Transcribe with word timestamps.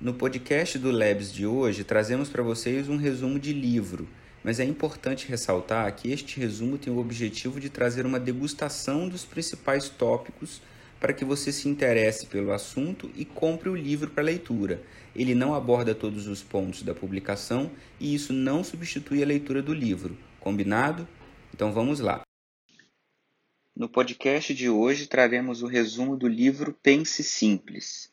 No 0.00 0.14
podcast 0.14 0.78
do 0.78 0.90
Labs 0.90 1.30
de 1.30 1.44
hoje, 1.44 1.84
trazemos 1.84 2.30
para 2.30 2.42
vocês 2.42 2.88
um 2.88 2.96
resumo 2.96 3.38
de 3.38 3.52
livro, 3.52 4.08
mas 4.42 4.58
é 4.58 4.64
importante 4.64 5.28
ressaltar 5.28 5.94
que 5.94 6.10
este 6.10 6.40
resumo 6.40 6.78
tem 6.78 6.90
o 6.90 6.98
objetivo 6.98 7.60
de 7.60 7.68
trazer 7.68 8.06
uma 8.06 8.18
degustação 8.18 9.06
dos 9.06 9.26
principais 9.26 9.90
tópicos 9.90 10.62
para 10.98 11.12
que 11.12 11.22
você 11.22 11.52
se 11.52 11.68
interesse 11.68 12.24
pelo 12.24 12.50
assunto 12.50 13.10
e 13.14 13.26
compre 13.26 13.68
o 13.68 13.76
livro 13.76 14.10
para 14.10 14.22
leitura. 14.22 14.82
Ele 15.14 15.34
não 15.34 15.54
aborda 15.54 15.94
todos 15.94 16.26
os 16.26 16.42
pontos 16.42 16.82
da 16.82 16.94
publicação 16.94 17.70
e 18.00 18.14
isso 18.14 18.32
não 18.32 18.64
substitui 18.64 19.22
a 19.22 19.26
leitura 19.26 19.60
do 19.60 19.74
livro. 19.74 20.16
Combinado? 20.40 21.06
Então 21.52 21.74
vamos 21.74 22.00
lá. 22.00 22.22
No 23.76 23.86
podcast 23.86 24.54
de 24.54 24.70
hoje 24.70 25.06
traremos 25.06 25.62
o 25.62 25.66
resumo 25.66 26.16
do 26.16 26.26
livro 26.26 26.72
Pense 26.82 27.22
Simples. 27.22 28.09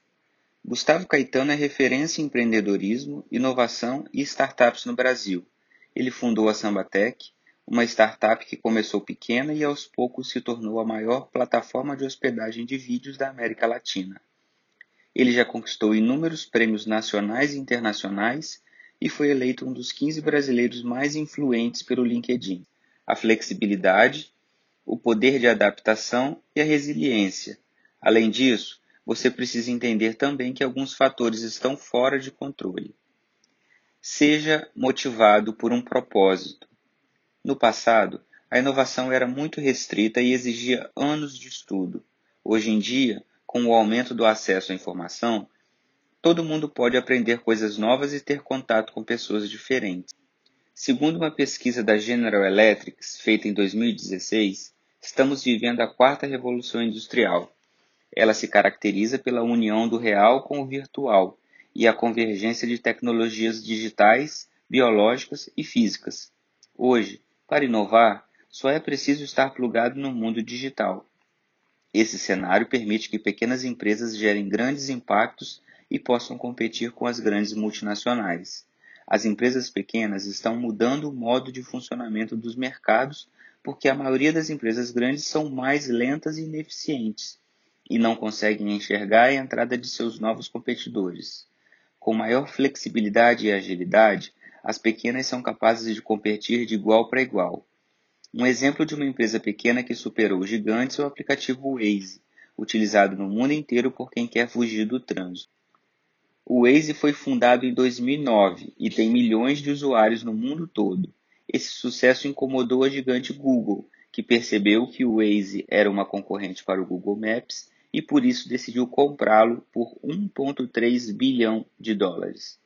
Gustavo 0.67 1.07
Caetano 1.07 1.53
é 1.53 1.55
referência 1.55 2.21
em 2.21 2.25
empreendedorismo, 2.25 3.25
inovação 3.31 4.03
e 4.13 4.21
startups 4.21 4.83
no 4.83 4.93
Brasil. 4.93 5.47
Ele 5.95 6.11
fundou 6.11 6.49
a 6.49 6.53
Sambatec, 6.53 7.29
uma 7.65 7.85
startup 7.85 8.45
que 8.45 8.57
começou 8.57 8.99
pequena 8.99 9.53
e 9.53 9.63
aos 9.63 9.87
poucos 9.87 10.29
se 10.29 10.41
tornou 10.41 10.81
a 10.81 10.85
maior 10.85 11.29
plataforma 11.31 11.95
de 11.95 12.03
hospedagem 12.03 12.65
de 12.65 12.77
vídeos 12.77 13.15
da 13.15 13.29
América 13.29 13.65
Latina. 13.65 14.19
Ele 15.15 15.31
já 15.31 15.45
conquistou 15.45 15.95
inúmeros 15.95 16.45
prêmios 16.45 16.85
nacionais 16.85 17.53
e 17.53 17.57
internacionais 17.57 18.61
e 18.99 19.07
foi 19.07 19.29
eleito 19.29 19.65
um 19.65 19.71
dos 19.71 19.93
15 19.93 20.19
brasileiros 20.19 20.83
mais 20.83 21.15
influentes 21.15 21.81
pelo 21.81 22.03
LinkedIn. 22.03 22.65
A 23.05 23.15
flexibilidade, 23.15 24.33
o 24.85 24.97
poder 24.97 25.39
de 25.39 25.47
adaptação 25.47 26.41
e 26.53 26.59
a 26.59 26.65
resiliência. 26.65 27.57
Além 28.01 28.29
disso, 28.29 28.81
você 29.07 29.31
precisa 29.31 29.71
entender 29.71 30.15
também 30.15 30.53
que 30.53 30.61
alguns 30.61 30.93
fatores 30.93 31.39
estão 31.41 31.77
fora 31.77 32.19
de 32.19 32.29
controle. 32.29 32.93
Seja 34.01 34.69
motivado 34.75 35.53
por 35.53 35.71
um 35.71 35.81
propósito. 35.81 36.67
No 37.41 37.55
passado, 37.55 38.19
a 38.51 38.59
inovação 38.59 39.09
era 39.09 39.25
muito 39.25 39.61
restrita 39.61 40.19
e 40.19 40.33
exigia 40.33 40.91
anos 40.93 41.39
de 41.39 41.47
estudo. 41.47 42.03
Hoje 42.43 42.69
em 42.69 42.79
dia, 42.79 43.23
com 43.45 43.63
o 43.63 43.73
aumento 43.73 44.13
do 44.13 44.25
acesso 44.25 44.73
à 44.73 44.75
informação, 44.75 45.47
todo 46.21 46.43
mundo 46.43 46.67
pode 46.67 46.97
aprender 46.97 47.39
coisas 47.39 47.77
novas 47.77 48.13
e 48.13 48.19
ter 48.19 48.41
contato 48.41 48.91
com 48.91 49.05
pessoas 49.05 49.49
diferentes. 49.49 50.13
Segundo 50.73 51.15
uma 51.15 51.31
pesquisa 51.31 51.81
da 51.81 51.97
General 51.97 52.43
Electric, 52.43 52.97
feita 53.01 53.47
em 53.47 53.53
2016, 53.53 54.75
Estamos 54.99 55.43
vivendo 55.43 55.79
a 55.79 55.87
quarta 55.87 56.27
revolução 56.27 56.81
industrial. 56.81 57.56
Ela 58.19 58.33
se 58.33 58.47
caracteriza 58.47 59.19
pela 59.19 59.43
união 59.43 59.87
do 59.87 59.95
real 59.95 60.41
com 60.41 60.59
o 60.59 60.65
virtual 60.65 61.37
e 61.75 61.87
a 61.87 61.93
convergência 61.93 62.67
de 62.67 62.79
tecnologias 62.79 63.63
digitais, 63.63 64.49
biológicas 64.67 65.51
e 65.55 65.63
físicas. 65.63 66.31
Hoje, 66.75 67.21
para 67.47 67.65
inovar, 67.65 68.27
só 68.49 68.71
é 68.71 68.79
preciso 68.79 69.23
estar 69.23 69.51
plugado 69.51 69.99
no 69.99 70.11
mundo 70.11 70.41
digital. 70.41 71.05
Esse 71.93 72.17
cenário 72.17 72.65
permite 72.65 73.07
que 73.07 73.19
pequenas 73.19 73.63
empresas 73.63 74.17
gerem 74.17 74.49
grandes 74.49 74.89
impactos 74.89 75.61
e 75.87 75.99
possam 75.99 76.39
competir 76.39 76.89
com 76.93 77.05
as 77.05 77.19
grandes 77.19 77.53
multinacionais. 77.53 78.65
As 79.05 79.25
empresas 79.25 79.69
pequenas 79.69 80.25
estão 80.25 80.59
mudando 80.59 81.07
o 81.07 81.13
modo 81.13 81.51
de 81.51 81.61
funcionamento 81.61 82.35
dos 82.35 82.55
mercados 82.55 83.29
porque 83.61 83.87
a 83.87 83.93
maioria 83.93 84.33
das 84.33 84.49
empresas 84.49 84.89
grandes 84.89 85.25
são 85.25 85.51
mais 85.51 85.87
lentas 85.87 86.39
e 86.39 86.45
ineficientes 86.45 87.37
e 87.89 87.97
não 87.97 88.15
conseguem 88.15 88.75
enxergar 88.75 89.25
a 89.25 89.33
entrada 89.33 89.77
de 89.77 89.87
seus 89.87 90.19
novos 90.19 90.47
competidores. 90.47 91.47
Com 91.99 92.13
maior 92.13 92.47
flexibilidade 92.47 93.47
e 93.47 93.51
agilidade, 93.51 94.33
as 94.63 94.77
pequenas 94.77 95.25
são 95.25 95.41
capazes 95.41 95.95
de 95.95 96.01
competir 96.01 96.65
de 96.65 96.75
igual 96.75 97.09
para 97.09 97.21
igual. 97.21 97.65
Um 98.33 98.45
exemplo 98.45 98.85
de 98.85 98.93
uma 98.93 99.05
empresa 99.05 99.39
pequena 99.39 99.83
que 99.83 99.95
superou 99.95 100.39
os 100.39 100.49
gigantes 100.49 100.99
é 100.99 101.03
o 101.03 101.05
aplicativo 101.05 101.75
Waze, 101.75 102.21
utilizado 102.57 103.15
no 103.15 103.29
mundo 103.29 103.53
inteiro 103.53 103.91
por 103.91 104.11
quem 104.11 104.27
quer 104.27 104.49
fugir 104.49 104.85
do 104.85 104.99
trânsito. 104.99 105.49
O 106.45 106.63
Waze 106.63 106.93
foi 106.93 107.13
fundado 107.13 107.65
em 107.65 107.73
2009 107.73 108.73
e 108.77 108.89
tem 108.89 109.09
milhões 109.09 109.59
de 109.59 109.71
usuários 109.71 110.23
no 110.23 110.33
mundo 110.33 110.67
todo. 110.67 111.13
Esse 111.47 111.69
sucesso 111.69 112.27
incomodou 112.27 112.83
a 112.83 112.89
gigante 112.89 113.31
Google, 113.33 113.89
que 114.11 114.23
percebeu 114.23 114.87
que 114.87 115.05
o 115.05 115.17
Waze 115.17 115.65
era 115.67 115.89
uma 115.89 116.05
concorrente 116.05 116.63
para 116.63 116.81
o 116.81 116.85
Google 116.85 117.15
Maps 117.15 117.69
e 117.93 118.01
por 118.01 118.25
isso 118.25 118.49
decidiu 118.49 118.87
comprá-lo 118.87 119.65
por 119.71 119.97
1,3 120.03 121.13
bilhão 121.13 121.65
de 121.79 121.93
dólares. 121.93 122.59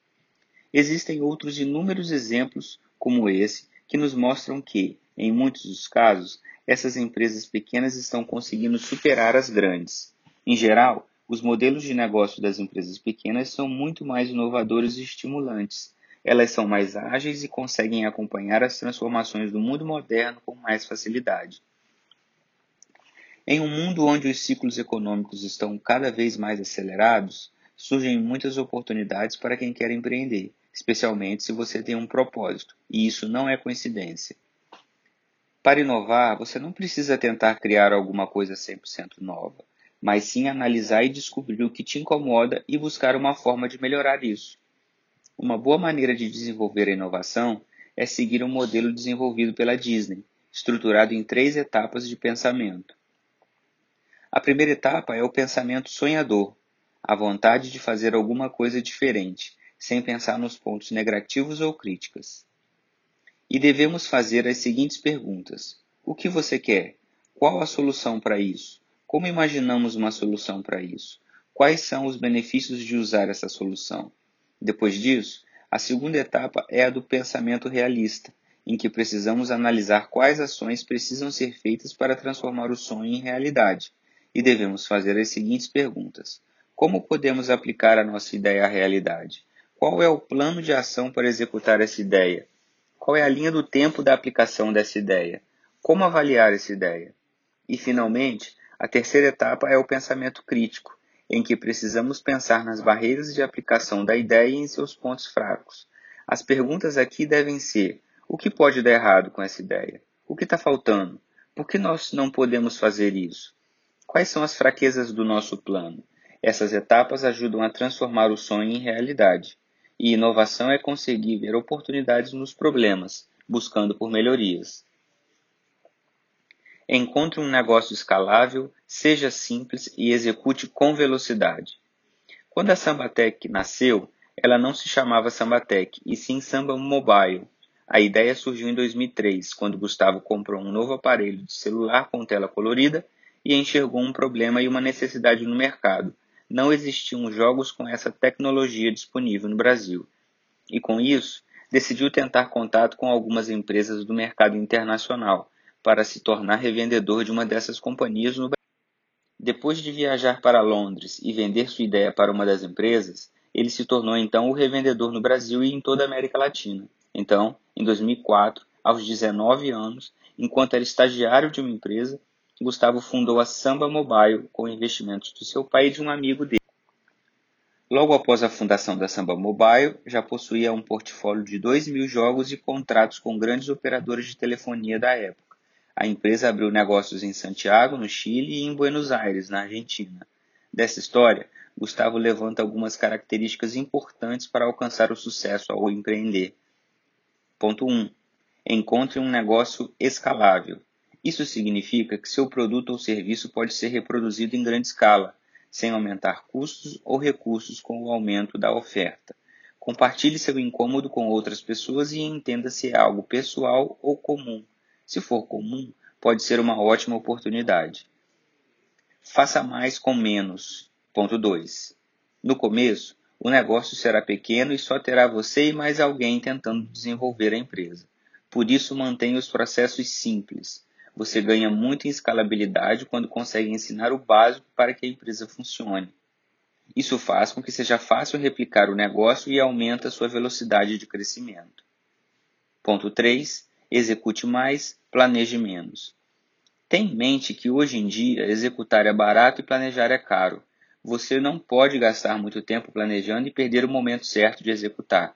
Existem 0.74 1.22
outros 1.22 1.60
inúmeros 1.60 2.12
exemplos 2.12 2.80
como 2.98 3.30
esse 3.30 3.70
que 3.88 3.98
nos 3.98 4.14
mostram 4.14 4.62
que, 4.62 4.98
em 5.18 5.32
muitos 5.32 5.66
dos 5.66 5.88
casos, 5.88 6.42
essas 6.66 6.96
empresas 6.96 7.46
pequenas 7.46 7.96
estão 7.96 8.24
conseguindo 8.24 8.78
superar 8.78 9.36
as 9.36 9.50
grandes. 9.50 10.16
Em 10.46 10.56
geral, 10.56 11.08
os 11.28 11.42
modelos 11.42 11.84
de 11.84 11.94
negócio 11.94 12.42
das 12.42 12.60
empresas 12.60 12.98
pequenas 12.98 13.50
são 13.50 13.68
muito 13.68 14.06
mais 14.06 14.30
inovadores 14.30 14.98
e 14.98 15.04
estimulantes, 15.04 15.94
elas 16.24 16.52
são 16.52 16.68
mais 16.68 16.96
ágeis 16.96 17.44
e 17.44 17.48
conseguem 17.48 18.06
acompanhar 18.06 18.64
as 18.64 18.80
transformações 18.80 19.52
do 19.52 19.60
mundo 19.60 19.86
moderno 19.86 20.40
com 20.46 20.56
mais 20.56 20.86
facilidade. 20.86 21.64
Em 23.52 23.60
um 23.60 23.68
mundo 23.68 24.06
onde 24.06 24.30
os 24.30 24.40
ciclos 24.40 24.78
econômicos 24.78 25.44
estão 25.44 25.78
cada 25.78 26.10
vez 26.10 26.38
mais 26.38 26.62
acelerados, 26.62 27.52
surgem 27.76 28.18
muitas 28.18 28.58
oportunidades 28.58 29.36
para 29.36 29.58
quem 29.58 29.74
quer 29.74 29.92
empreender, 29.92 30.54
especialmente 30.74 31.44
se 31.44 31.52
você 31.52 31.84
tem 31.84 31.94
um 31.94 32.08
propósito, 32.08 32.78
e 32.90 33.06
isso 33.06 33.28
não 33.28 33.50
é 33.50 33.58
coincidência. 33.58 34.38
Para 35.62 35.82
inovar, 35.82 36.38
você 36.38 36.60
não 36.60 36.72
precisa 36.72 37.18
tentar 37.18 37.56
criar 37.56 37.92
alguma 37.92 38.26
coisa 38.26 38.54
100% 38.54 39.20
nova, 39.20 39.66
mas 40.02 40.24
sim 40.24 40.48
analisar 40.48 41.04
e 41.04 41.10
descobrir 41.10 41.62
o 41.62 41.70
que 41.70 41.84
te 41.84 42.00
incomoda 42.00 42.64
e 42.66 42.78
buscar 42.78 43.18
uma 43.18 43.36
forma 43.36 43.68
de 43.68 43.82
melhorar 43.82 44.24
isso. 44.24 44.58
Uma 45.38 45.58
boa 45.58 45.78
maneira 45.78 46.16
de 46.16 46.32
desenvolver 46.32 46.88
a 46.88 46.94
inovação 46.94 47.62
é 47.98 48.06
seguir 48.06 48.46
um 48.46 48.48
modelo 48.48 48.94
desenvolvido 48.94 49.54
pela 49.54 49.76
Disney, 49.76 50.24
estruturado 50.50 51.14
em 51.14 51.22
três 51.22 51.58
etapas 51.58 52.08
de 52.08 52.16
pensamento. 52.16 53.01
A 54.32 54.40
primeira 54.40 54.72
etapa 54.72 55.14
é 55.14 55.22
o 55.22 55.30
pensamento 55.30 55.90
sonhador, 55.90 56.56
a 57.04 57.14
vontade 57.14 57.70
de 57.70 57.78
fazer 57.78 58.16
alguma 58.16 58.50
coisa 58.50 58.82
diferente, 58.82 59.58
sem 59.78 60.02
pensar 60.02 60.40
nos 60.40 60.58
pontos 60.58 60.92
negativos 60.92 61.60
ou 61.60 61.74
críticas. 61.74 62.46
E 63.50 63.60
devemos 63.60 64.08
fazer 64.08 64.48
as 64.48 64.56
seguintes 64.60 64.98
perguntas: 64.98 65.82
O 66.06 66.16
que 66.16 66.30
você 66.30 66.58
quer? 66.58 66.96
Qual 67.36 67.60
a 67.60 67.66
solução 67.66 68.22
para 68.22 68.40
isso? 68.40 68.82
Como 69.06 69.28
imaginamos 69.28 69.98
uma 69.98 70.12
solução 70.12 70.62
para 70.62 70.82
isso? 70.82 71.20
Quais 71.54 71.82
são 71.82 72.06
os 72.06 72.16
benefícios 72.16 72.80
de 72.80 72.96
usar 72.96 73.28
essa 73.28 73.50
solução? 73.50 74.14
Depois 74.62 74.96
disso, 74.96 75.44
a 75.70 75.78
segunda 75.78 76.18
etapa 76.18 76.66
é 76.70 76.86
a 76.86 76.90
do 76.90 77.02
pensamento 77.02 77.68
realista, 77.68 78.34
em 78.66 78.78
que 78.78 78.90
precisamos 78.90 79.52
analisar 79.52 80.08
quais 80.08 80.40
ações 80.40 80.84
precisam 80.84 81.30
ser 81.30 81.60
feitas 81.60 81.92
para 81.92 82.16
transformar 82.16 82.72
o 82.72 82.78
sonho 82.78 83.14
em 83.14 83.20
realidade, 83.20 83.92
e 84.34 84.42
devemos 84.42 84.88
fazer 84.88 85.20
as 85.20 85.30
seguintes 85.30 85.68
perguntas: 85.68 86.42
Como 86.76 87.02
podemos 87.02 87.50
aplicar 87.50 87.98
a 87.98 88.04
nossa 88.04 88.36
ideia 88.36 88.66
à 88.66 88.68
realidade? 88.68 89.44
Qual 89.76 90.02
é 90.02 90.08
o 90.08 90.20
plano 90.20 90.62
de 90.62 90.74
ação 90.74 91.12
para 91.12 91.28
executar 91.28 91.82
essa 91.82 92.02
ideia? 92.02 92.48
Qual 93.00 93.18
é 93.18 93.24
a 93.24 93.28
linha 93.28 93.52
do 93.52 93.64
tempo 93.64 94.04
da 94.04 94.14
aplicação 94.14 94.72
dessa 94.72 95.00
ideia? 95.00 95.42
Como 95.82 96.04
avaliar 96.04 96.54
essa 96.54 96.72
ideia? 96.72 97.16
E, 97.68 97.78
finalmente, 97.78 98.56
a 98.78 98.88
terceira 98.88 99.28
etapa 99.28 99.70
é 99.70 99.78
o 99.78 99.84
pensamento 99.84 100.44
crítico, 100.44 100.96
em 101.30 101.42
que 101.42 101.56
precisamos 101.56 102.22
pensar 102.22 102.64
nas 102.64 102.80
barreiras 102.80 103.34
de 103.34 103.42
aplicação 103.42 104.06
da 104.06 104.16
ideia 104.16 104.50
e 104.50 104.56
em 104.56 104.68
seus 104.68 104.94
pontos 104.94 105.26
fracos. 105.26 105.88
As 106.28 106.44
perguntas 106.44 106.98
aqui 106.98 107.26
devem 107.26 107.60
ser: 107.60 108.02
o 108.28 108.38
que 108.38 108.50
pode 108.50 108.82
dar 108.82 108.92
errado 108.92 109.32
com 109.32 109.42
essa 109.42 109.62
ideia? 109.62 110.02
O 110.28 110.36
que 110.36 110.44
está 110.44 110.58
faltando? 110.58 111.20
Por 111.56 111.68
que 111.68 111.78
nós 111.78 112.14
não 112.14 112.30
podemos 112.30 112.78
fazer 112.78 113.16
isso? 113.16 113.54
Quais 114.12 114.28
são 114.28 114.44
as 114.44 114.54
fraquezas 114.54 115.14
do 115.14 115.24
nosso 115.24 115.56
plano? 115.56 116.04
Essas 116.44 116.74
etapas 116.74 117.24
ajudam 117.24 117.64
a 117.64 117.70
transformar 117.70 118.30
o 118.30 118.36
sonho 118.36 118.70
em 118.70 118.78
realidade. 118.78 119.58
E 119.98 120.12
inovação 120.12 120.70
é 120.70 120.78
conseguir 120.78 121.38
ver 121.38 121.56
oportunidades 121.56 122.34
nos 122.34 122.54
problemas, 122.54 123.26
buscando 123.48 123.96
por 123.96 124.12
melhorias. 124.12 124.84
Encontre 126.90 127.40
um 127.40 127.50
negócio 127.50 127.94
escalável, 127.94 128.70
seja 128.86 129.32
simples 129.32 129.90
e 129.98 130.12
execute 130.12 130.68
com 130.68 130.94
velocidade. 130.94 131.80
Quando 132.50 132.72
a 132.72 132.76
Sambatec 132.76 133.48
nasceu, 133.48 134.12
ela 134.36 134.58
não 134.58 134.74
se 134.74 134.90
chamava 134.90 135.30
Sambatec, 135.30 136.02
e 136.06 136.18
sim 136.18 136.42
Samba 136.42 136.76
Mobile. 136.76 137.48
A 137.88 138.02
ideia 138.02 138.36
surgiu 138.36 138.68
em 138.68 138.76
2003, 138.76 139.54
quando 139.54 139.78
Gustavo 139.78 140.20
comprou 140.20 140.62
um 140.62 140.70
novo 140.70 140.92
aparelho 140.92 141.46
de 141.46 141.54
celular 141.54 142.10
com 142.12 142.26
tela 142.26 142.50
colorida 142.50 143.08
e 143.44 143.56
enxergou 143.56 144.02
um 144.02 144.14
problema 144.14 144.62
e 144.62 144.68
uma 144.68 144.82
necessidade 144.82 145.46
no 145.46 145.56
mercado, 145.56 146.16
não 146.50 146.72
existiam 146.72 147.32
jogos 147.32 147.72
com 147.72 147.88
essa 147.88 148.12
tecnologia 148.12 148.92
disponível 148.92 149.50
no 149.50 149.56
Brasil. 149.56 150.08
E 150.70 150.80
com 150.80 151.00
isso, 151.00 151.44
decidiu 151.72 152.12
tentar 152.12 152.48
contato 152.48 152.98
com 152.98 153.08
algumas 153.08 153.50
empresas 153.50 154.04
do 154.06 154.14
mercado 154.14 154.58
internacional 154.58 155.50
para 155.82 156.04
se 156.04 156.20
tornar 156.20 156.58
revendedor 156.58 157.24
de 157.24 157.32
uma 157.32 157.46
dessas 157.46 157.80
companhias 157.80 158.38
no 158.38 158.50
Brasil. 158.50 158.56
Depois 159.40 159.80
de 159.80 159.92
viajar 159.92 160.42
para 160.42 160.62
Londres 160.62 161.20
e 161.24 161.34
vender 161.34 161.70
sua 161.70 161.86
ideia 161.86 162.12
para 162.12 162.32
uma 162.32 162.46
das 162.46 162.62
empresas, 162.62 163.32
ele 163.54 163.70
se 163.70 163.86
tornou 163.86 164.16
então 164.16 164.50
o 164.50 164.54
revendedor 164.54 165.12
no 165.12 165.22
Brasil 165.22 165.64
e 165.64 165.74
em 165.74 165.82
toda 165.82 166.04
a 166.04 166.08
América 166.08 166.38
Latina. 166.38 166.88
Então, 167.14 167.56
em 167.76 167.84
2004, 167.84 168.66
aos 168.84 169.06
19 169.06 169.72
anos, 169.72 170.14
enquanto 170.38 170.76
era 170.76 170.84
estagiário 170.84 171.50
de 171.50 171.60
uma 171.60 171.70
empresa, 171.70 172.20
Gustavo 172.62 173.02
fundou 173.02 173.40
a 173.40 173.46
Samba 173.46 173.90
Mobile 173.90 174.48
com 174.54 174.68
investimentos 174.68 175.34
do 175.34 175.44
seu 175.44 175.64
pai 175.64 175.88
e 175.88 175.90
de 175.90 176.00
um 176.00 176.12
amigo 176.12 176.46
dele. 176.46 176.62
Logo 177.90 178.14
após 178.14 178.44
a 178.44 178.50
fundação 178.50 178.96
da 178.96 179.08
Samba 179.08 179.36
Mobile, 179.36 179.96
já 180.06 180.22
possuía 180.22 180.72
um 180.72 180.80
portfólio 180.80 181.44
de 181.44 181.58
2 181.58 181.88
mil 181.88 182.08
jogos 182.08 182.52
e 182.52 182.58
contratos 182.58 183.18
com 183.18 183.36
grandes 183.36 183.68
operadores 183.68 184.28
de 184.28 184.38
telefonia 184.38 185.00
da 185.00 185.10
época. 185.10 185.58
A 185.96 186.06
empresa 186.06 186.50
abriu 186.50 186.70
negócios 186.70 187.24
em 187.24 187.34
Santiago, 187.34 187.98
no 187.98 188.08
Chile, 188.08 188.54
e 188.54 188.62
em 188.62 188.76
Buenos 188.76 189.12
Aires, 189.12 189.50
na 189.50 189.62
Argentina. 189.62 190.28
Dessa 190.72 191.00
história, 191.00 191.50
Gustavo 191.76 192.20
levanta 192.20 192.62
algumas 192.62 192.96
características 192.96 193.76
importantes 193.76 194.46
para 194.46 194.66
alcançar 194.66 195.12
o 195.12 195.16
sucesso 195.16 195.72
ao 195.72 195.90
empreender. 195.90 196.54
Ponto 197.58 197.88
1. 197.88 198.08
Encontre 198.68 199.20
um 199.20 199.28
negócio 199.28 199.92
escalável. 200.00 200.80
Isso 201.24 201.46
significa 201.46 202.18
que 202.18 202.28
seu 202.28 202.50
produto 202.50 202.90
ou 202.90 202.98
serviço 202.98 203.50
pode 203.50 203.74
ser 203.74 203.90
reproduzido 203.90 204.56
em 204.56 204.64
grande 204.64 204.88
escala, 204.88 205.36
sem 205.70 205.92
aumentar 205.92 206.46
custos 206.48 207.00
ou 207.06 207.18
recursos 207.18 207.80
com 207.80 208.04
o 208.04 208.12
aumento 208.12 208.58
da 208.58 208.76
oferta. 208.76 209.36
Compartilhe 209.80 210.38
seu 210.38 210.60
incômodo 210.60 211.10
com 211.10 211.28
outras 211.28 211.62
pessoas 211.62 212.12
e 212.12 212.20
entenda 212.20 212.70
se 212.70 212.90
é 212.90 212.98
algo 212.98 213.24
pessoal 213.24 213.98
ou 214.02 214.18
comum. 214.18 214.64
Se 215.06 215.22
for 215.22 215.44
comum, 215.44 215.92
pode 216.20 216.44
ser 216.44 216.60
uma 216.60 216.80
ótima 216.80 217.16
oportunidade. 217.16 218.08
Faça 219.22 219.64
mais 219.64 219.98
com 219.98 220.14
menos. 220.14 220.92
Ponto 221.14 221.38
2. 221.38 221.96
No 222.44 222.56
começo, 222.56 223.16
o 223.40 223.50
negócio 223.50 223.96
será 223.96 224.22
pequeno 224.22 224.74
e 224.74 224.78
só 224.78 225.00
terá 225.00 225.28
você 225.28 225.70
e 225.70 225.74
mais 225.74 226.00
alguém 226.00 226.40
tentando 226.40 226.88
desenvolver 226.88 227.54
a 227.54 227.58
empresa. 227.58 228.08
Por 228.50 228.70
isso, 228.70 228.96
mantenha 228.96 229.40
os 229.40 229.48
processos 229.48 230.10
simples. 230.10 230.86
Você 231.16 231.42
ganha 231.42 231.70
muito 231.70 232.08
em 232.08 232.10
escalabilidade 232.10 233.06
quando 233.06 233.28
consegue 233.28 233.70
ensinar 233.70 234.12
o 234.14 234.18
básico 234.18 234.66
para 234.76 234.94
que 234.94 235.06
a 235.06 235.10
empresa 235.10 235.48
funcione. 235.48 236.14
Isso 236.96 237.18
faz 237.18 237.52
com 237.52 237.62
que 237.62 237.72
seja 237.72 237.98
fácil 237.98 238.40
replicar 238.40 238.90
o 238.90 238.96
negócio 238.96 239.52
e 239.52 239.60
aumenta 239.60 240.08
a 240.08 240.12
sua 240.12 240.28
velocidade 240.28 240.98
de 240.98 241.06
crescimento. 241.06 241.84
Ponto 242.84 243.10
3. 243.10 243.70
Execute 243.90 244.48
mais, 244.48 244.98
planeje 245.12 245.58
menos. 245.58 246.16
Tenha 246.88 247.10
em 247.10 247.16
mente 247.16 247.54
que 247.54 247.70
hoje 247.70 247.98
em 247.98 248.08
dia 248.08 248.46
executar 248.46 249.06
é 249.06 249.14
barato 249.14 249.62
e 249.62 249.64
planejar 249.64 250.12
é 250.12 250.18
caro. 250.18 250.64
Você 251.04 251.40
não 251.40 251.58
pode 251.58 251.98
gastar 251.98 252.38
muito 252.38 252.62
tempo 252.62 252.92
planejando 252.92 253.48
e 253.48 253.52
perder 253.52 253.86
o 253.86 253.90
momento 253.90 254.26
certo 254.26 254.64
de 254.64 254.72
executar. 254.72 255.36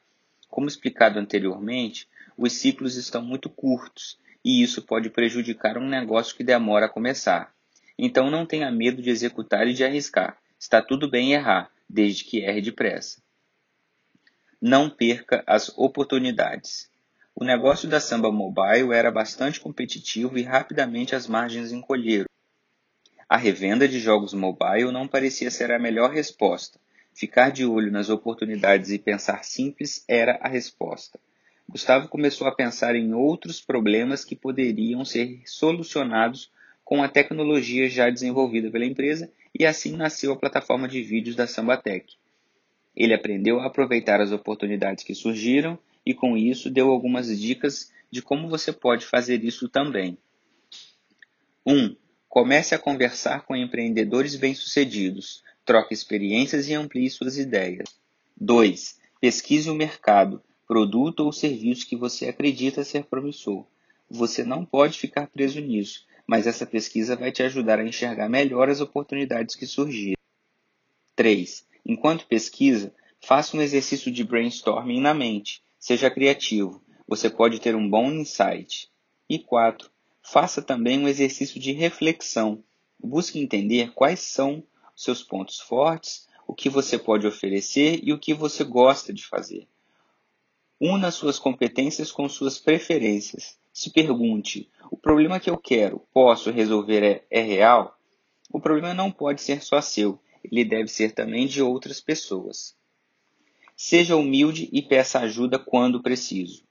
Como 0.50 0.68
explicado 0.68 1.20
anteriormente, 1.20 2.08
os 2.38 2.54
ciclos 2.54 2.96
estão 2.96 3.22
muito 3.22 3.50
curtos 3.50 4.18
e 4.46 4.62
isso 4.62 4.84
pode 4.84 5.10
prejudicar 5.10 5.76
um 5.76 5.90
negócio 5.90 6.36
que 6.36 6.44
demora 6.44 6.86
a 6.86 6.90
começar. 6.90 7.52
Então 7.98 8.30
não 8.30 8.46
tenha 8.46 8.72
medo 8.72 9.02
de 9.02 9.10
executar 9.10 9.68
e 9.68 9.74
de 9.74 9.84
arriscar. 9.84 10.38
Está 10.60 10.84
tudo 10.84 11.10
bem 11.10 11.34
errar, 11.34 11.72
desde 11.90 12.24
que 12.24 12.44
erre 12.44 12.62
depressa. 12.62 13.20
Não 14.62 14.88
perca 14.88 15.44
as 15.48 15.76
oportunidades. 15.76 16.92
O 17.34 17.44
negócio 17.44 17.90
da 17.90 18.00
Samba 18.00 18.32
Mobile 18.32 18.94
era 18.94 19.12
bastante 19.12 19.60
competitivo 19.60 20.38
e 20.38 20.44
rapidamente 20.44 21.16
as 21.16 21.28
margens 21.28 21.72
encolheram. 21.72 22.30
A 23.28 23.38
revenda 23.38 23.88
de 23.88 24.00
jogos 24.00 24.36
mobile 24.36 24.92
não 24.92 25.08
parecia 25.08 25.50
ser 25.50 25.72
a 25.72 25.80
melhor 25.80 26.12
resposta. 26.12 26.80
Ficar 27.16 27.50
de 27.50 27.66
olho 27.66 27.92
nas 27.92 28.10
oportunidades 28.10 28.92
e 28.92 29.00
pensar 29.00 29.44
simples 29.44 30.06
era 30.08 30.38
a 30.40 30.48
resposta. 30.48 31.20
Gustavo 31.68 32.08
começou 32.08 32.48
a 32.48 32.56
pensar 32.56 32.96
em 32.96 33.14
outros 33.14 33.60
problemas 33.60 34.24
que 34.24 34.36
poderiam 34.36 35.04
ser 35.04 35.42
solucionados 35.46 36.52
com 36.84 37.02
a 37.02 37.10
tecnologia 37.10 37.90
já 37.90 38.10
desenvolvida 38.10 38.70
pela 38.70 38.86
empresa 38.86 39.32
e 39.58 39.66
assim 39.66 39.96
nasceu 39.96 40.32
a 40.32 40.38
plataforma 40.38 40.88
de 40.88 41.02
vídeos 41.02 41.36
da 41.36 41.48
Sambatec. 41.48 42.14
Ele 42.96 43.14
aprendeu 43.14 43.60
a 43.60 43.66
aproveitar 43.66 44.22
as 44.22 44.32
oportunidades 44.32 45.04
que 45.04 45.16
surgiram 45.16 45.78
e 46.06 46.14
com 46.14 46.38
isso 46.38 46.70
deu 46.70 46.92
algumas 46.92 47.28
dicas 47.40 47.92
de 48.12 48.22
como 48.22 48.48
você 48.48 48.72
pode 48.72 49.06
fazer 49.06 49.44
isso 49.44 49.68
também. 49.68 50.18
1. 51.66 51.74
Um, 51.74 51.96
comece 52.30 52.76
a 52.76 52.80
conversar 52.80 53.42
com 53.42 53.56
empreendedores 53.56 54.36
bem-sucedidos, 54.36 55.44
troque 55.66 55.94
experiências 55.94 56.70
e 56.70 56.74
amplie 56.76 57.10
suas 57.10 57.38
ideias. 57.38 57.90
2. 58.40 59.00
Pesquise 59.20 59.70
o 59.70 59.76
mercado, 59.76 60.42
produto 60.68 61.22
ou 61.22 61.32
serviço 61.32 61.88
que 61.88 61.96
você 61.96 62.28
acredita 62.28 62.84
ser 62.84 63.06
promissor. 63.06 63.66
Você 64.10 64.44
não 64.44 64.66
pode 64.66 65.00
ficar 65.00 65.28
preso 65.28 65.60
nisso, 65.60 66.06
mas 66.28 66.48
essa 66.48 66.66
pesquisa 66.66 67.16
vai 67.16 67.32
te 67.32 67.44
ajudar 67.44 67.80
a 67.80 67.88
enxergar 67.88 68.30
melhor 68.30 68.70
as 68.70 68.82
oportunidades 68.82 69.56
que 69.56 69.66
surgirem. 69.66 70.18
3. 71.16 71.66
Enquanto 71.86 72.28
pesquisa, 72.28 72.94
faça 73.22 73.56
um 73.56 73.62
exercício 73.62 74.12
de 74.12 74.24
brainstorming 74.24 75.00
na 75.00 75.14
mente. 75.14 75.64
Seja 75.80 76.10
criativo. 76.10 76.84
Você 77.08 77.30
pode 77.30 77.60
ter 77.60 77.76
um 77.76 77.90
bom 77.90 78.12
insight. 78.12 78.90
E 79.30 79.40
4. 79.40 79.90
Faça 80.22 80.62
também 80.62 81.00
um 81.00 81.08
exercício 81.08 81.60
de 81.60 81.72
reflexão. 81.72 82.64
Busque 83.00 83.40
entender 83.40 83.92
quais 83.94 84.20
são 84.22 84.64
seus 84.96 85.22
pontos 85.22 85.60
fortes, 85.60 86.28
o 86.48 86.54
que 86.54 86.70
você 86.70 86.98
pode 86.98 87.28
oferecer 87.28 88.00
e 88.04 88.12
o 88.12 88.20
que 88.20 88.34
você 88.34 88.64
gosta 88.64 89.14
de 89.14 89.26
fazer. 89.26 89.68
Una 90.80 91.10
suas 91.10 91.40
competências 91.40 92.12
com 92.12 92.28
suas 92.28 92.60
preferências. 92.60 93.58
Se 93.72 93.90
pergunte: 93.90 94.70
o 94.92 94.98
problema 94.98 95.40
que 95.40 95.50
eu 95.50 95.58
quero, 95.58 96.06
posso 96.14 96.52
resolver 96.52 97.02
é, 97.02 97.26
é 97.30 97.42
real? 97.42 97.98
O 98.52 98.60
problema 98.60 98.94
não 98.94 99.10
pode 99.10 99.42
ser 99.42 99.64
só 99.64 99.80
seu, 99.80 100.20
ele 100.44 100.66
deve 100.66 100.90
ser 100.90 101.14
também 101.14 101.48
de 101.48 101.62
outras 101.62 102.02
pessoas. 102.02 102.76
Seja 103.76 104.18
humilde 104.18 104.70
e 104.72 104.82
peça 104.82 105.20
ajuda 105.20 105.58
quando 105.58 106.02
preciso. 106.02 106.64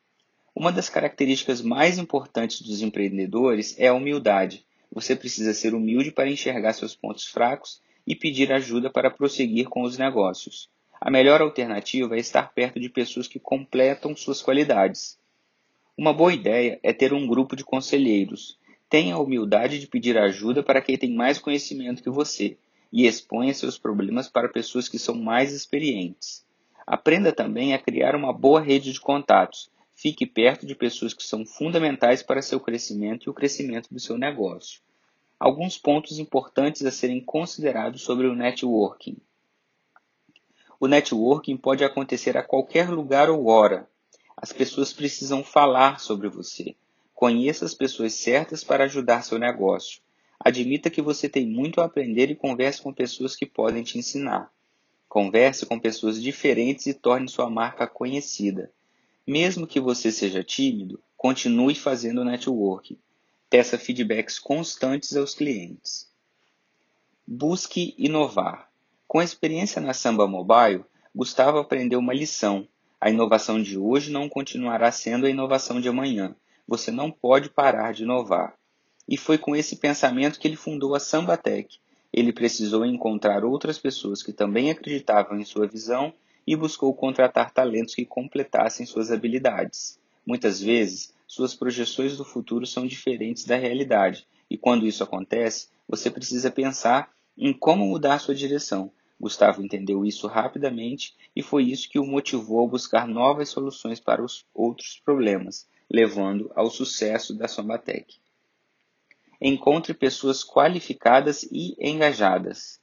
Uma 0.54 0.70
das 0.70 0.88
características 0.88 1.62
mais 1.62 1.98
importantes 1.98 2.60
dos 2.60 2.82
empreendedores 2.82 3.74
é 3.78 3.88
a 3.88 3.94
humildade. 3.94 4.64
Você 4.92 5.16
precisa 5.16 5.52
ser 5.52 5.74
humilde 5.74 6.12
para 6.12 6.30
enxergar 6.30 6.74
seus 6.74 6.94
pontos 6.94 7.26
fracos 7.26 7.80
e 8.06 8.14
pedir 8.14 8.52
ajuda 8.52 8.90
para 8.90 9.10
prosseguir 9.10 9.66
com 9.66 9.82
os 9.82 9.98
negócios. 9.98 10.70
A 11.04 11.10
melhor 11.10 11.42
alternativa 11.42 12.16
é 12.16 12.18
estar 12.18 12.54
perto 12.54 12.80
de 12.80 12.88
pessoas 12.88 13.28
que 13.28 13.38
completam 13.38 14.16
suas 14.16 14.40
qualidades. 14.40 15.18
Uma 15.98 16.14
boa 16.14 16.32
ideia 16.32 16.80
é 16.82 16.94
ter 16.94 17.12
um 17.12 17.26
grupo 17.26 17.54
de 17.54 17.62
conselheiros. 17.62 18.58
Tenha 18.88 19.14
a 19.14 19.18
humildade 19.18 19.78
de 19.78 19.86
pedir 19.86 20.16
ajuda 20.16 20.62
para 20.62 20.80
quem 20.80 20.96
tem 20.96 21.14
mais 21.14 21.38
conhecimento 21.38 22.02
que 22.02 22.08
você 22.08 22.56
e 22.90 23.06
exponha 23.06 23.52
seus 23.52 23.76
problemas 23.76 24.30
para 24.30 24.48
pessoas 24.48 24.88
que 24.88 24.98
são 24.98 25.14
mais 25.14 25.52
experientes. 25.52 26.42
Aprenda 26.86 27.34
também 27.34 27.74
a 27.74 27.78
criar 27.78 28.16
uma 28.16 28.32
boa 28.32 28.62
rede 28.62 28.90
de 28.90 28.98
contatos. 28.98 29.70
Fique 29.94 30.24
perto 30.24 30.64
de 30.64 30.74
pessoas 30.74 31.12
que 31.12 31.22
são 31.22 31.44
fundamentais 31.44 32.22
para 32.22 32.40
seu 32.40 32.58
crescimento 32.58 33.24
e 33.26 33.30
o 33.30 33.34
crescimento 33.34 33.92
do 33.92 34.00
seu 34.00 34.16
negócio. 34.16 34.80
Alguns 35.38 35.76
pontos 35.76 36.18
importantes 36.18 36.82
a 36.86 36.90
serem 36.90 37.20
considerados 37.20 38.00
sobre 38.00 38.26
o 38.26 38.34
networking. 38.34 39.18
O 40.80 40.86
networking 40.86 41.56
pode 41.56 41.84
acontecer 41.84 42.36
a 42.36 42.42
qualquer 42.42 42.90
lugar 42.90 43.30
ou 43.30 43.46
hora. 43.46 43.88
As 44.36 44.52
pessoas 44.52 44.92
precisam 44.92 45.44
falar 45.44 46.00
sobre 46.00 46.28
você. 46.28 46.74
Conheça 47.14 47.64
as 47.64 47.74
pessoas 47.74 48.14
certas 48.14 48.64
para 48.64 48.84
ajudar 48.84 49.22
seu 49.22 49.38
negócio. 49.38 50.00
Admita 50.38 50.90
que 50.90 51.00
você 51.00 51.28
tem 51.28 51.46
muito 51.46 51.80
a 51.80 51.84
aprender 51.84 52.30
e 52.30 52.34
converse 52.34 52.82
com 52.82 52.92
pessoas 52.92 53.36
que 53.36 53.46
podem 53.46 53.82
te 53.82 53.98
ensinar. 53.98 54.52
Converse 55.08 55.64
com 55.64 55.78
pessoas 55.78 56.20
diferentes 56.20 56.86
e 56.86 56.92
torne 56.92 57.28
sua 57.28 57.48
marca 57.48 57.86
conhecida. 57.86 58.70
Mesmo 59.26 59.66
que 59.66 59.80
você 59.80 60.10
seja 60.10 60.42
tímido, 60.42 61.00
continue 61.16 61.74
fazendo 61.74 62.24
networking. 62.24 62.98
Peça 63.48 63.78
feedbacks 63.78 64.38
constantes 64.38 65.16
aos 65.16 65.34
clientes. 65.34 66.10
Busque 67.26 67.94
inovar. 67.96 68.68
Com 69.06 69.18
a 69.18 69.24
experiência 69.24 69.80
na 69.80 69.92
Samba 69.92 70.26
Mobile, 70.26 70.84
Gustavo 71.14 71.58
aprendeu 71.58 72.00
uma 72.00 72.14
lição. 72.14 72.66
A 73.00 73.10
inovação 73.10 73.62
de 73.62 73.78
hoje 73.78 74.10
não 74.10 74.28
continuará 74.28 74.90
sendo 74.90 75.26
a 75.26 75.30
inovação 75.30 75.80
de 75.80 75.88
amanhã. 75.88 76.34
Você 76.66 76.90
não 76.90 77.10
pode 77.10 77.50
parar 77.50 77.92
de 77.92 78.02
inovar. 78.02 78.54
E 79.06 79.16
foi 79.16 79.36
com 79.36 79.54
esse 79.54 79.76
pensamento 79.76 80.40
que 80.40 80.48
ele 80.48 80.56
fundou 80.56 80.94
a 80.94 81.00
Sambatec, 81.00 81.78
Ele 82.12 82.32
precisou 82.32 82.86
encontrar 82.86 83.44
outras 83.44 83.78
pessoas 83.78 84.22
que 84.22 84.32
também 84.32 84.70
acreditavam 84.70 85.38
em 85.38 85.44
sua 85.44 85.66
visão 85.66 86.12
e 86.46 86.56
buscou 86.56 86.94
contratar 86.94 87.50
talentos 87.50 87.94
que 87.94 88.04
completassem 88.04 88.86
suas 88.86 89.10
habilidades. 89.10 89.98
Muitas 90.26 90.60
vezes, 90.60 91.12
suas 91.26 91.54
projeções 91.54 92.16
do 92.16 92.24
futuro 92.24 92.66
são 92.66 92.86
diferentes 92.86 93.44
da 93.44 93.56
realidade, 93.56 94.26
e 94.48 94.56
quando 94.56 94.86
isso 94.86 95.02
acontece, 95.02 95.68
você 95.88 96.10
precisa 96.10 96.50
pensar 96.50 97.10
em 97.36 97.52
como 97.52 97.86
mudar 97.86 98.18
sua 98.18 98.34
direção. 98.34 98.90
Gustavo 99.20 99.62
entendeu 99.62 100.04
isso 100.04 100.26
rapidamente 100.26 101.14
e 101.34 101.42
foi 101.42 101.64
isso 101.64 101.88
que 101.88 101.98
o 101.98 102.06
motivou 102.06 102.66
a 102.66 102.70
buscar 102.70 103.06
novas 103.06 103.48
soluções 103.48 104.00
para 104.00 104.22
os 104.22 104.44
outros 104.52 105.00
problemas, 105.04 105.68
levando 105.90 106.50
ao 106.54 106.70
sucesso 106.70 107.34
da 107.34 107.48
Sombatec. 107.48 108.16
Encontre 109.40 109.94
pessoas 109.94 110.44
qualificadas 110.44 111.42
e 111.44 111.76
engajadas. 111.78 112.80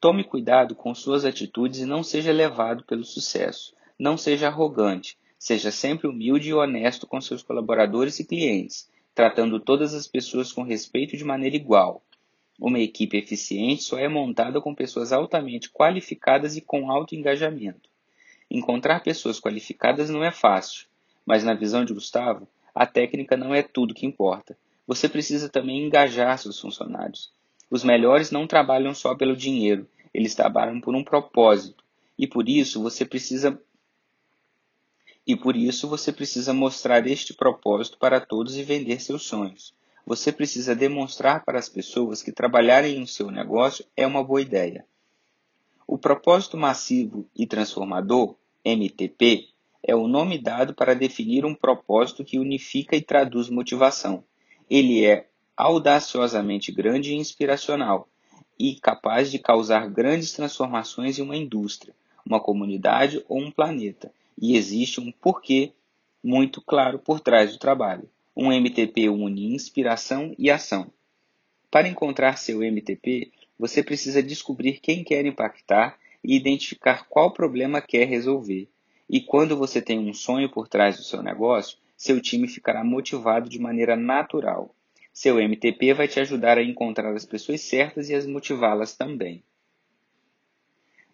Tome 0.00 0.24
cuidado 0.24 0.74
com 0.74 0.94
suas 0.94 1.24
atitudes 1.24 1.80
e 1.80 1.86
não 1.86 2.02
seja 2.02 2.32
levado 2.32 2.84
pelo 2.84 3.04
sucesso. 3.04 3.74
Não 3.98 4.16
seja 4.16 4.48
arrogante. 4.48 5.18
Seja 5.38 5.70
sempre 5.70 6.06
humilde 6.06 6.50
e 6.50 6.54
honesto 6.54 7.06
com 7.06 7.20
seus 7.20 7.42
colaboradores 7.42 8.18
e 8.20 8.24
clientes, 8.24 8.88
tratando 9.14 9.60
todas 9.60 9.94
as 9.94 10.06
pessoas 10.06 10.52
com 10.52 10.62
respeito 10.62 11.16
de 11.16 11.24
maneira 11.24 11.56
igual. 11.56 12.02
Uma 12.58 12.78
equipe 12.78 13.16
eficiente 13.16 13.82
só 13.82 13.98
é 13.98 14.08
montada 14.08 14.60
com 14.60 14.74
pessoas 14.74 15.12
altamente 15.12 15.70
qualificadas 15.70 16.56
e 16.56 16.60
com 16.60 16.90
alto 16.90 17.14
engajamento. 17.14 17.88
Encontrar 18.50 19.02
pessoas 19.02 19.38
qualificadas 19.38 20.08
não 20.08 20.24
é 20.24 20.30
fácil, 20.30 20.86
mas 21.24 21.44
na 21.44 21.52
visão 21.52 21.84
de 21.84 21.92
Gustavo, 21.92 22.48
a 22.74 22.86
técnica 22.86 23.36
não 23.36 23.54
é 23.54 23.62
tudo 23.62 23.94
que 23.94 24.06
importa. 24.06 24.56
Você 24.86 25.08
precisa 25.08 25.48
também 25.48 25.84
engajar 25.84 26.38
seus 26.38 26.60
funcionários. 26.60 27.32
Os 27.70 27.82
melhores 27.82 28.30
não 28.30 28.46
trabalham 28.46 28.94
só 28.94 29.14
pelo 29.14 29.36
dinheiro, 29.36 29.88
eles 30.14 30.34
trabalham 30.34 30.80
por 30.80 30.94
um 30.94 31.04
propósito. 31.04 31.84
E 32.18 32.26
por 32.26 32.48
isso 32.48 32.82
você 32.82 33.04
precisa 33.04 33.60
e 35.26 35.34
por 35.34 35.56
isso 35.56 35.88
você 35.88 36.12
precisa 36.12 36.54
mostrar 36.54 37.04
este 37.06 37.34
propósito 37.34 37.98
para 37.98 38.20
todos 38.20 38.56
e 38.56 38.62
vender 38.62 39.00
seus 39.00 39.24
sonhos. 39.24 39.74
Você 40.06 40.30
precisa 40.30 40.72
demonstrar 40.72 41.44
para 41.44 41.58
as 41.58 41.68
pessoas 41.68 42.22
que 42.22 42.30
trabalharem 42.30 43.00
no 43.00 43.08
seu 43.08 43.28
negócio 43.28 43.84
é 43.96 44.06
uma 44.06 44.22
boa 44.22 44.40
ideia. 44.40 44.86
O 45.84 45.98
propósito 45.98 46.56
massivo 46.56 47.28
e 47.34 47.44
transformador, 47.44 48.36
MTP, 48.64 49.48
é 49.82 49.96
o 49.96 50.06
nome 50.06 50.38
dado 50.38 50.74
para 50.74 50.94
definir 50.94 51.44
um 51.44 51.56
propósito 51.56 52.24
que 52.24 52.38
unifica 52.38 52.94
e 52.94 53.02
traduz 53.02 53.48
motivação. 53.50 54.22
Ele 54.70 55.04
é 55.04 55.26
audaciosamente 55.56 56.70
grande 56.70 57.10
e 57.10 57.16
inspiracional 57.16 58.08
e 58.56 58.76
capaz 58.76 59.28
de 59.28 59.40
causar 59.40 59.90
grandes 59.90 60.32
transformações 60.32 61.18
em 61.18 61.22
uma 61.22 61.36
indústria, 61.36 61.94
uma 62.24 62.38
comunidade 62.38 63.24
ou 63.28 63.40
um 63.40 63.50
planeta 63.50 64.12
e 64.40 64.56
existe 64.56 65.00
um 65.00 65.10
porquê 65.10 65.72
muito 66.22 66.60
claro 66.60 67.00
por 67.00 67.18
trás 67.18 67.52
do 67.52 67.58
trabalho. 67.58 68.08
Um 68.38 68.52
MTP 68.52 69.08
une 69.08 69.54
inspiração 69.54 70.34
e 70.38 70.50
ação. 70.50 70.92
Para 71.70 71.88
encontrar 71.88 72.36
seu 72.36 72.62
MTP, 72.62 73.32
você 73.58 73.82
precisa 73.82 74.22
descobrir 74.22 74.78
quem 74.78 75.02
quer 75.02 75.24
impactar 75.24 75.98
e 76.22 76.36
identificar 76.36 77.06
qual 77.08 77.32
problema 77.32 77.80
quer 77.80 78.06
resolver. 78.06 78.68
E 79.08 79.22
quando 79.22 79.56
você 79.56 79.80
tem 79.80 79.98
um 79.98 80.12
sonho 80.12 80.50
por 80.50 80.68
trás 80.68 80.98
do 80.98 81.02
seu 81.02 81.22
negócio, 81.22 81.78
seu 81.96 82.20
time 82.20 82.46
ficará 82.46 82.84
motivado 82.84 83.48
de 83.48 83.58
maneira 83.58 83.96
natural. 83.96 84.74
Seu 85.14 85.40
MTP 85.40 85.94
vai 85.94 86.06
te 86.06 86.20
ajudar 86.20 86.58
a 86.58 86.62
encontrar 86.62 87.14
as 87.14 87.24
pessoas 87.24 87.62
certas 87.62 88.10
e 88.10 88.14
as 88.14 88.26
motivá-las 88.26 88.94
também. 88.94 89.42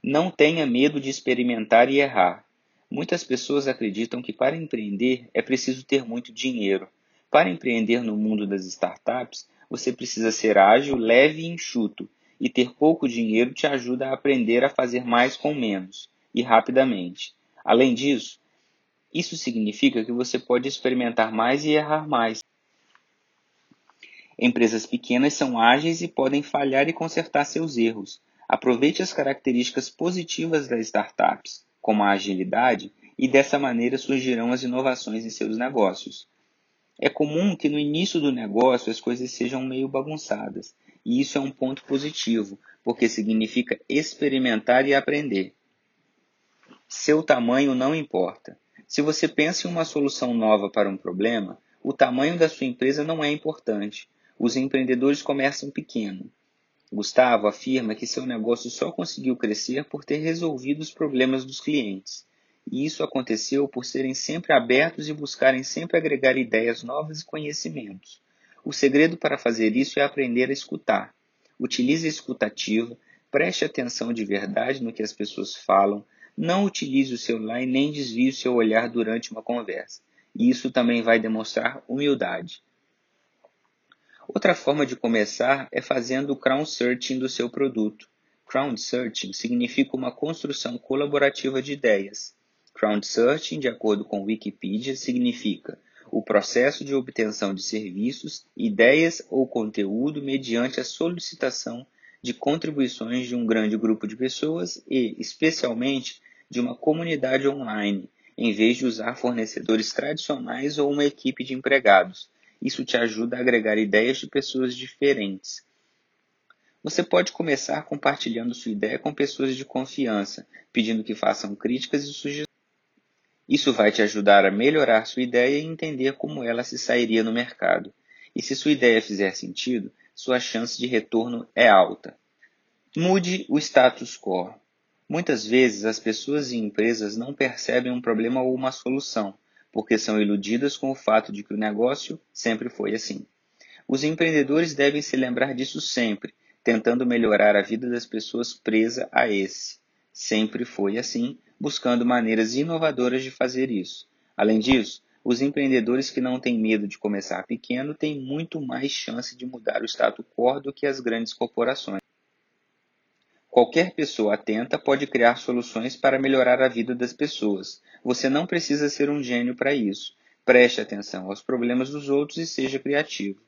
Não 0.03 0.29
tenha 0.29 0.67
medo 0.67 1.01
de 1.01 1.09
experimentar 1.09 1.89
e 1.89 2.01
errar. 2.01 2.45
Muitas 2.91 3.23
pessoas 3.23 3.69
acreditam 3.69 4.21
que 4.21 4.33
para 4.33 4.57
empreender 4.57 5.31
é 5.33 5.41
preciso 5.41 5.87
ter 5.87 6.05
muito 6.05 6.33
dinheiro. 6.33 6.89
Para 7.33 7.49
empreender 7.49 8.03
no 8.03 8.15
mundo 8.15 8.47
das 8.47 8.67
startups, 8.67 9.49
você 9.71 9.91
precisa 9.91 10.31
ser 10.31 10.59
ágil, 10.59 10.97
leve 10.97 11.41
e 11.41 11.47
enxuto, 11.47 12.07
e 12.39 12.51
ter 12.51 12.75
pouco 12.75 13.09
dinheiro 13.09 13.55
te 13.55 13.67
ajuda 13.67 14.11
a 14.11 14.13
aprender 14.13 14.63
a 14.63 14.69
fazer 14.69 15.03
mais 15.03 15.35
com 15.35 15.55
menos 15.55 16.11
e 16.35 16.43
rapidamente. 16.43 17.35
Além 17.65 17.95
disso, 17.95 18.39
isso 19.15 19.35
significa 19.35 20.05
que 20.05 20.13
você 20.13 20.39
pode 20.39 20.69
experimentar 20.69 21.33
mais 21.33 21.65
e 21.65 21.71
errar 21.71 22.07
mais. 22.07 22.45
Empresas 24.39 24.85
pequenas 24.85 25.33
são 25.33 25.59
ágeis 25.59 26.03
e 26.03 26.09
podem 26.09 26.43
falhar 26.43 26.87
e 26.87 26.93
consertar 26.93 27.47
seus 27.47 27.79
erros. 27.79 28.21
Aproveite 28.47 29.03
as 29.03 29.15
características 29.15 29.89
positivas 29.89 30.69
das 30.69 30.81
startups 30.89 31.65
como 31.81 32.03
a 32.03 32.11
agilidade, 32.11 32.93
e 33.19 33.27
dessa 33.27 33.59
maneira 33.59 33.97
surgirão 33.97 34.53
as 34.53 34.63
inovações 34.63 35.25
em 35.25 35.31
seus 35.31 35.57
negócios. 35.57 36.31
É 36.99 37.09
comum 37.09 37.57
que 37.57 37.69
no 37.69 37.79
início 37.79 38.21
do 38.21 38.31
negócio 38.31 38.91
as 38.91 39.01
coisas 39.01 39.31
sejam 39.31 39.63
meio 39.63 39.89
bagunçadas, 39.89 40.75
e 41.05 41.21
isso 41.21 41.39
é 41.39 41.41
um 41.41 41.51
ponto 41.51 41.85
positivo, 41.85 42.59
porque 42.85 43.09
significa 43.09 43.81
experimentar 43.89 44.87
e 44.87 44.95
aprender. 44.95 45.55
Seu 46.89 47.23
tamanho 47.23 47.75
não 47.75 47.95
importa. 47.95 48.59
Se 48.87 49.01
você 49.01 49.27
pensa 49.27 49.67
em 49.67 49.71
uma 49.71 49.85
solução 49.85 50.35
nova 50.35 50.71
para 50.71 50.89
um 50.89 50.97
problema, 50.97 51.59
o 51.83 51.93
tamanho 51.93 52.39
da 52.39 52.49
sua 52.49 52.67
empresa 52.67 53.03
não 53.03 53.25
é 53.25 53.31
importante. 53.31 54.09
Os 54.39 54.57
empreendedores 54.57 55.23
começam 55.23 55.71
pequeno. 55.71 56.31
Gustavo 56.93 57.47
afirma 57.47 57.95
que 57.95 58.07
seu 58.07 58.27
negócio 58.27 58.69
só 58.69 58.93
conseguiu 58.93 59.35
crescer 59.35 59.87
por 59.87 60.05
ter 60.05 60.19
resolvido 60.19 60.81
os 60.81 60.91
problemas 60.91 61.45
dos 61.45 61.59
clientes. 61.59 62.27
E 62.71 62.85
isso 62.87 63.03
aconteceu 63.03 63.69
por 63.69 63.85
serem 63.85 64.15
sempre 64.15 64.53
abertos 64.53 65.09
e 65.09 65.13
buscarem 65.13 65.63
sempre 65.63 65.97
agregar 65.97 66.37
ideias 66.37 66.83
novas 66.83 67.21
e 67.21 67.25
conhecimentos. 67.25 68.23
O 68.65 68.73
segredo 68.73 69.17
para 69.17 69.37
fazer 69.37 69.77
isso 69.77 69.99
é 69.99 70.03
aprender 70.03 70.49
a 70.49 70.53
escutar. 70.53 71.15
Utilize 71.59 72.07
a 72.07 72.09
escutativa, 72.09 72.97
preste 73.31 73.65
atenção 73.65 74.13
de 74.13 74.25
verdade 74.25 74.83
no 74.83 74.93
que 74.93 75.03
as 75.03 75.13
pessoas 75.13 75.55
falam, 75.55 76.05
não 76.37 76.65
utilize 76.65 77.13
o 77.13 77.19
celular 77.19 77.63
e 77.63 77.67
nem 77.67 77.93
desvie 77.93 78.29
o 78.29 78.33
seu 78.33 78.55
olhar 78.55 78.89
durante 78.89 79.33
uma 79.33 79.43
conversa. 79.43 80.01
E 80.35 80.49
isso 80.49 80.71
também 80.71 81.03
vai 81.03 81.19
demonstrar 81.19 81.83
humildade. 81.87 82.63
Outra 84.27 84.55
forma 84.55 84.87
de 84.87 84.97
começar 84.97 85.69
é 85.71 85.83
fazendo 85.83 86.31
o 86.31 86.37
crowd 86.37 86.69
searching 86.69 87.19
do 87.19 87.29
seu 87.29 87.51
produto. 87.51 88.09
Crowd 88.47 88.81
searching 88.81 89.33
significa 89.33 89.97
uma 89.97 90.11
construção 90.11 90.79
colaborativa 90.79 91.61
de 91.61 91.73
ideias. 91.73 92.35
Crowd 92.75 93.07
searching, 93.07 93.61
de 93.61 93.69
acordo 93.69 94.05
com 94.05 94.25
Wikipedia, 94.25 94.97
significa 94.97 95.79
o 96.11 96.23
processo 96.23 96.85
de 96.85 96.95
obtenção 96.95 97.55
de 97.55 97.63
serviços, 97.63 98.45
ideias 98.57 99.23
ou 99.31 99.47
conteúdo 99.47 100.23
mediante 100.23 100.79
a 100.79 100.85
solicitação 100.85 101.87
de 102.21 102.35
contribuições 102.35 103.27
de 103.27 103.35
um 103.35 103.47
grande 103.47 103.77
grupo 103.77 104.07
de 104.07 104.17
pessoas 104.17 104.83
e, 104.89 105.17
especialmente, 105.19 106.21
de 106.51 106.61
uma 106.61 106.77
comunidade 106.77 107.49
online, 107.49 108.09
em 108.37 108.53
vez 108.53 108.77
de 108.77 108.87
usar 108.87 109.17
fornecedores 109.17 109.93
tradicionais 109.93 110.79
ou 110.79 110.93
uma 110.93 111.05
equipe 111.05 111.43
de 111.43 111.55
empregados, 111.55 112.29
isso 112.61 112.85
te 112.85 112.97
ajuda 112.97 113.37
a 113.37 113.41
agregar 113.41 113.77
ideias 113.79 114.19
de 114.19 114.27
pessoas 114.27 114.77
diferentes. 114.77 115.65
Você 116.83 117.03
pode 117.03 117.33
começar 117.33 117.83
compartilhando 117.83 118.55
sua 118.55 118.73
ideia 118.73 118.99
com 118.99 119.15
pessoas 119.15 119.57
de 119.57 119.65
confiança, 119.65 120.47
pedindo 120.73 121.05
que 121.05 121.15
façam 121.15 121.55
críticas 121.55 122.05
e 122.05 122.13
sugestões. 122.13 122.52
Isso 123.49 123.73
vai 123.73 123.91
te 123.91 124.03
ajudar 124.03 124.45
a 124.45 124.51
melhorar 124.51 125.05
sua 125.05 125.23
ideia 125.23 125.59
e 125.59 125.65
entender 125.65 126.15
como 126.15 126.45
ela 126.45 126.63
se 126.63 126.79
sairia 126.79 127.25
no 127.25 127.33
mercado. 127.33 127.93
E 128.35 128.43
se 128.43 128.55
sua 128.57 128.71
ideia 128.71 129.03
fizer 129.03 129.35
sentido, 129.35 129.93
sua 130.15 130.39
chance 130.39 130.79
de 130.79 130.87
retorno 130.87 131.47
é 131.55 131.69
alta. 131.69 132.17
Mude 132.97 133.47
o 133.49 133.59
status 133.59 134.19
quo. 134.19 134.55
Muitas 135.09 135.47
vezes 135.47 135.85
as 135.85 135.99
pessoas 135.99 136.53
e 136.53 136.57
empresas 136.57 137.17
não 137.17 137.35
percebem 137.35 137.93
um 137.93 138.01
problema 138.01 138.43
ou 138.43 138.55
uma 138.55 138.73
solução, 138.73 139.35
porque 139.71 139.99
são 139.99 140.21
iludidas 140.21 140.77
com 140.77 140.91
o 140.91 140.95
fato 140.95 141.33
de 141.33 141.43
que 141.43 141.53
o 141.53 141.59
negócio 141.59 142.21
sempre 142.33 142.69
foi 142.69 142.95
assim. 142.95 143.27
Os 143.87 144.05
empreendedores 144.05 144.75
devem 144.75 145.03
se 145.03 145.17
lembrar 145.17 145.55
disso 145.55 145.81
sempre, 145.81 146.33
tentando 146.63 147.05
melhorar 147.05 147.57
a 147.57 147.63
vida 147.63 147.91
das 147.91 148.07
pessoas 148.07 148.55
presa 148.55 149.09
a 149.11 149.29
esse. 149.29 149.79
Sempre 150.13 150.65
foi 150.65 150.99
assim, 150.99 151.39
buscando 151.63 152.05
maneiras 152.05 152.57
inovadoras 152.57 153.23
de 153.23 153.31
fazer 153.31 153.71
isso. 153.71 154.09
Além 154.37 154.59
disso, 154.59 155.01
os 155.23 155.41
empreendedores 155.41 156.11
que 156.11 156.21
não 156.21 156.41
têm 156.41 156.59
medo 156.59 156.89
de 156.89 156.99
começar 156.99 157.47
pequeno 157.47 157.95
têm 157.95 158.21
muito 158.21 158.61
mais 158.61 158.91
chance 158.91 159.37
de 159.37 159.47
mudar 159.47 159.81
o 159.81 159.87
status 159.87 160.27
quo 160.37 160.59
do 160.59 160.73
que 160.73 160.87
as 160.87 160.99
grandes 160.99 161.33
corporações. 161.33 162.01
Qualquer 163.49 163.95
pessoa 163.95 164.35
atenta 164.35 164.77
pode 164.77 165.07
criar 165.07 165.37
soluções 165.37 165.97
para 165.97 166.19
melhorar 166.19 166.61
a 166.61 166.69
vida 166.69 166.95
das 166.97 167.13
pessoas. 167.13 167.81
Você 168.03 168.29
não 168.29 168.45
precisa 168.45 168.89
ser 168.89 169.09
um 169.09 169.23
gênio 169.23 169.55
para 169.55 169.73
isso. 169.73 170.17
Preste 170.45 170.81
atenção 170.81 171.31
aos 171.31 171.41
problemas 171.41 171.91
dos 171.91 172.09
outros 172.09 172.39
e 172.39 172.47
seja 172.47 172.81
criativo. 172.81 173.41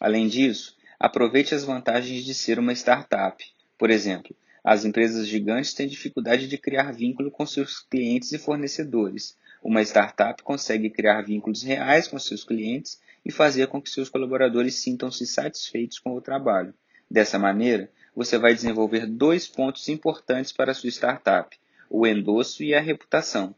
Além 0.00 0.26
disso, 0.26 0.76
Aproveite 0.98 1.54
as 1.54 1.62
vantagens 1.62 2.24
de 2.24 2.34
ser 2.34 2.58
uma 2.58 2.72
startup. 2.72 3.44
Por 3.78 3.90
exemplo, 3.90 4.34
as 4.66 4.84
empresas 4.84 5.28
gigantes 5.28 5.74
têm 5.74 5.86
dificuldade 5.86 6.48
de 6.48 6.58
criar 6.58 6.90
vínculo 6.90 7.30
com 7.30 7.46
seus 7.46 7.78
clientes 7.78 8.32
e 8.32 8.38
fornecedores. 8.38 9.38
Uma 9.62 9.80
startup 9.80 10.42
consegue 10.42 10.90
criar 10.90 11.22
vínculos 11.22 11.62
reais 11.62 12.08
com 12.08 12.18
seus 12.18 12.42
clientes 12.42 13.00
e 13.24 13.30
fazer 13.30 13.68
com 13.68 13.80
que 13.80 13.88
seus 13.88 14.08
colaboradores 14.08 14.74
sintam-se 14.74 15.24
satisfeitos 15.24 16.00
com 16.00 16.16
o 16.16 16.20
trabalho. 16.20 16.74
Dessa 17.08 17.38
maneira, 17.38 17.88
você 18.12 18.38
vai 18.38 18.54
desenvolver 18.54 19.06
dois 19.06 19.46
pontos 19.46 19.88
importantes 19.88 20.50
para 20.50 20.72
a 20.72 20.74
sua 20.74 20.90
startup: 20.90 21.56
o 21.88 22.04
endosso 22.04 22.64
e 22.64 22.74
a 22.74 22.80
reputação. 22.80 23.54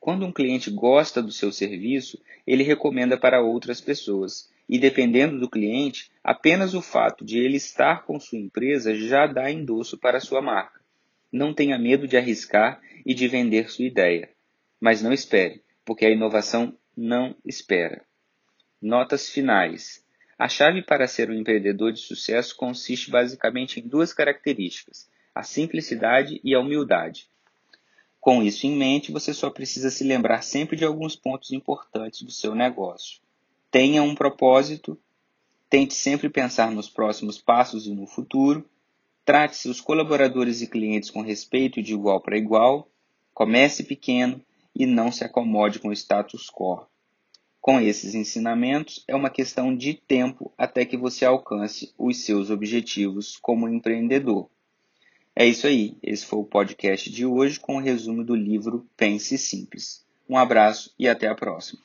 Quando 0.00 0.24
um 0.24 0.32
cliente 0.32 0.70
gosta 0.70 1.22
do 1.22 1.30
seu 1.30 1.52
serviço, 1.52 2.18
ele 2.46 2.62
recomenda 2.62 3.18
para 3.18 3.42
outras 3.42 3.82
pessoas. 3.82 4.49
E 4.72 4.78
dependendo 4.78 5.40
do 5.40 5.50
cliente, 5.50 6.12
apenas 6.22 6.74
o 6.74 6.80
fato 6.80 7.24
de 7.24 7.40
ele 7.40 7.56
estar 7.56 8.04
com 8.04 8.20
sua 8.20 8.38
empresa 8.38 8.94
já 8.94 9.26
dá 9.26 9.50
endosso 9.50 9.98
para 9.98 10.20
sua 10.20 10.40
marca. 10.40 10.80
Não 11.32 11.52
tenha 11.52 11.76
medo 11.76 12.06
de 12.06 12.16
arriscar 12.16 12.80
e 13.04 13.12
de 13.12 13.26
vender 13.26 13.68
sua 13.68 13.84
ideia. 13.84 14.30
Mas 14.80 15.02
não 15.02 15.12
espere, 15.12 15.60
porque 15.84 16.06
a 16.06 16.10
inovação 16.10 16.78
não 16.96 17.34
espera. 17.44 18.04
Notas 18.80 19.28
finais. 19.28 20.06
A 20.38 20.48
chave 20.48 20.82
para 20.82 21.08
ser 21.08 21.30
um 21.30 21.34
empreendedor 21.34 21.92
de 21.92 21.98
sucesso 21.98 22.54
consiste 22.54 23.10
basicamente 23.10 23.80
em 23.80 23.88
duas 23.88 24.12
características: 24.12 25.10
a 25.34 25.42
simplicidade 25.42 26.40
e 26.44 26.54
a 26.54 26.60
humildade. 26.60 27.28
Com 28.20 28.40
isso 28.40 28.68
em 28.68 28.76
mente, 28.76 29.10
você 29.10 29.34
só 29.34 29.50
precisa 29.50 29.90
se 29.90 30.04
lembrar 30.04 30.42
sempre 30.42 30.76
de 30.76 30.84
alguns 30.84 31.16
pontos 31.16 31.50
importantes 31.50 32.22
do 32.22 32.30
seu 32.30 32.54
negócio. 32.54 33.18
Tenha 33.70 34.02
um 34.02 34.14
propósito, 34.14 34.98
tente 35.68 35.94
sempre 35.94 36.28
pensar 36.28 36.70
nos 36.72 36.90
próximos 36.90 37.40
passos 37.40 37.86
e 37.86 37.94
no 37.94 38.06
futuro, 38.06 38.68
trate 39.24 39.56
seus 39.56 39.80
colaboradores 39.80 40.60
e 40.60 40.66
clientes 40.66 41.10
com 41.10 41.22
respeito 41.22 41.80
de 41.80 41.92
igual 41.92 42.20
para 42.20 42.36
igual, 42.36 42.90
comece 43.32 43.84
pequeno 43.84 44.40
e 44.74 44.86
não 44.86 45.12
se 45.12 45.24
acomode 45.24 45.78
com 45.78 45.88
o 45.88 45.92
status 45.92 46.50
quo. 46.50 46.84
Com 47.60 47.78
esses 47.78 48.14
ensinamentos, 48.14 49.04
é 49.06 49.14
uma 49.14 49.30
questão 49.30 49.76
de 49.76 49.94
tempo 49.94 50.52
até 50.56 50.84
que 50.84 50.96
você 50.96 51.24
alcance 51.24 51.92
os 51.96 52.24
seus 52.24 52.50
objetivos 52.50 53.36
como 53.36 53.68
empreendedor. 53.68 54.48
É 55.36 55.46
isso 55.46 55.66
aí. 55.66 55.96
Esse 56.02 56.26
foi 56.26 56.40
o 56.40 56.44
podcast 56.44 57.10
de 57.10 57.24
hoje 57.24 57.60
com 57.60 57.74
o 57.74 57.78
um 57.78 57.82
resumo 57.82 58.24
do 58.24 58.34
livro 58.34 58.86
Pense 58.96 59.38
Simples. 59.38 60.04
Um 60.28 60.36
abraço 60.36 60.92
e 60.98 61.06
até 61.06 61.28
a 61.28 61.34
próxima. 61.34 61.80